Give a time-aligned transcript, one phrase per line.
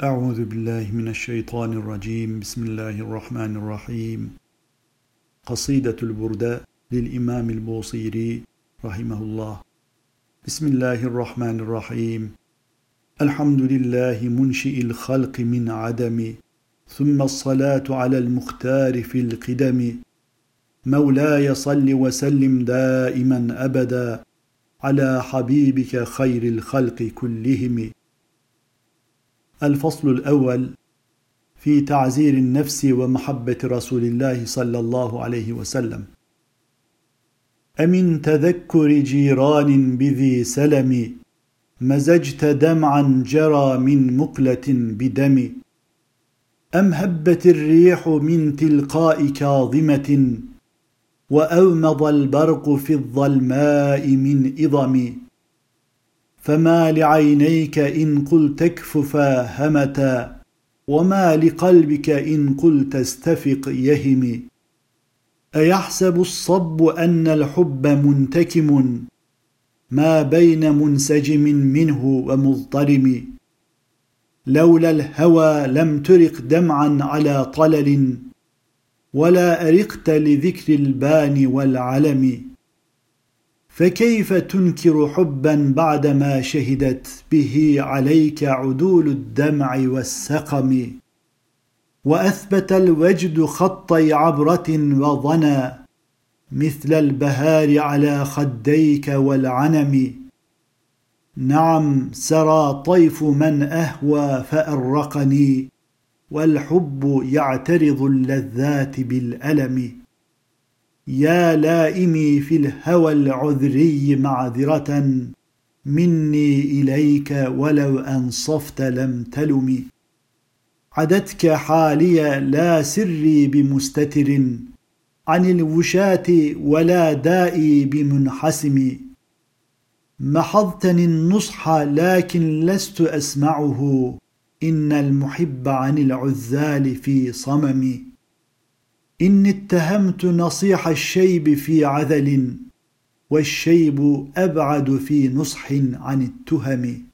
[0.00, 2.40] أعوذ بالله من الشيطان الرجيم.
[2.40, 4.20] بسم الله الرحمن الرحيم.
[5.46, 6.62] قصيدة البرداء
[6.92, 8.42] للإمام البوصيري
[8.84, 9.60] رحمه الله.
[10.46, 12.32] بسم الله الرحمن الرحيم.
[13.20, 16.34] الحمد لله منشئ الخلق من عدم
[16.88, 19.80] ثم الصلاة على المختار في القدم.
[20.86, 24.22] مولاي صل وسلم دائما أبدا
[24.80, 27.90] على حبيبك خير الخلق كلهم.
[29.62, 30.70] الفصل الأول
[31.56, 36.04] في تعزير النفس ومحبة رسول الله صلى الله عليه وسلم.
[37.80, 41.12] أمن تذكر جيران بذي سلم
[41.80, 45.50] مزجت دمعا جرى من مقلة بدم.
[46.74, 50.38] أم هبت الريح من تلقاء كاظمة
[51.30, 55.12] وأومض البرق في الظلماء من إضم.
[56.40, 60.40] فما لعينيك إن قلت اكففا همتا
[60.88, 64.42] وما لقلبك إن قلت استفق يهم.
[65.56, 69.00] أيحسب الصب أن الحب منتكم؟
[69.90, 71.40] ما بين منسجم
[71.76, 73.24] منه ومضطرم.
[74.46, 78.16] لولا الهوى لم ترق دمعا على طلل
[79.14, 82.42] ولا أرقت لذكر البان والعلم.
[83.72, 90.86] فكيف تنكر حبا بعدما شهدت به عليك عدول الدمع والسقم؟
[92.04, 95.72] وأثبت الوجد خطي عبرة وظنى
[96.52, 100.14] مثل البهار على خديك والعنم.
[101.36, 105.68] نعم سرى طيف من أهوى فأرقني
[106.30, 109.99] والحب يعترض اللذات بالألم.
[111.08, 115.16] يا لائمي في الهوى العذري معذرة
[115.86, 119.84] مني إليك ولو أنصفت لم تلم.
[120.92, 124.40] عدتك حالي لا سري بمستتر
[125.28, 128.96] عن الوشاة ولا دائي بمنحسم.
[130.20, 134.18] محضتني النصح لكن لست أسمعه.
[134.62, 138.09] إن المحب عن العذال في صمم.
[139.22, 142.56] إني اتهمت نصيح الشيب في عذل
[143.30, 147.09] والشيب أبعد في نصح عن التهم.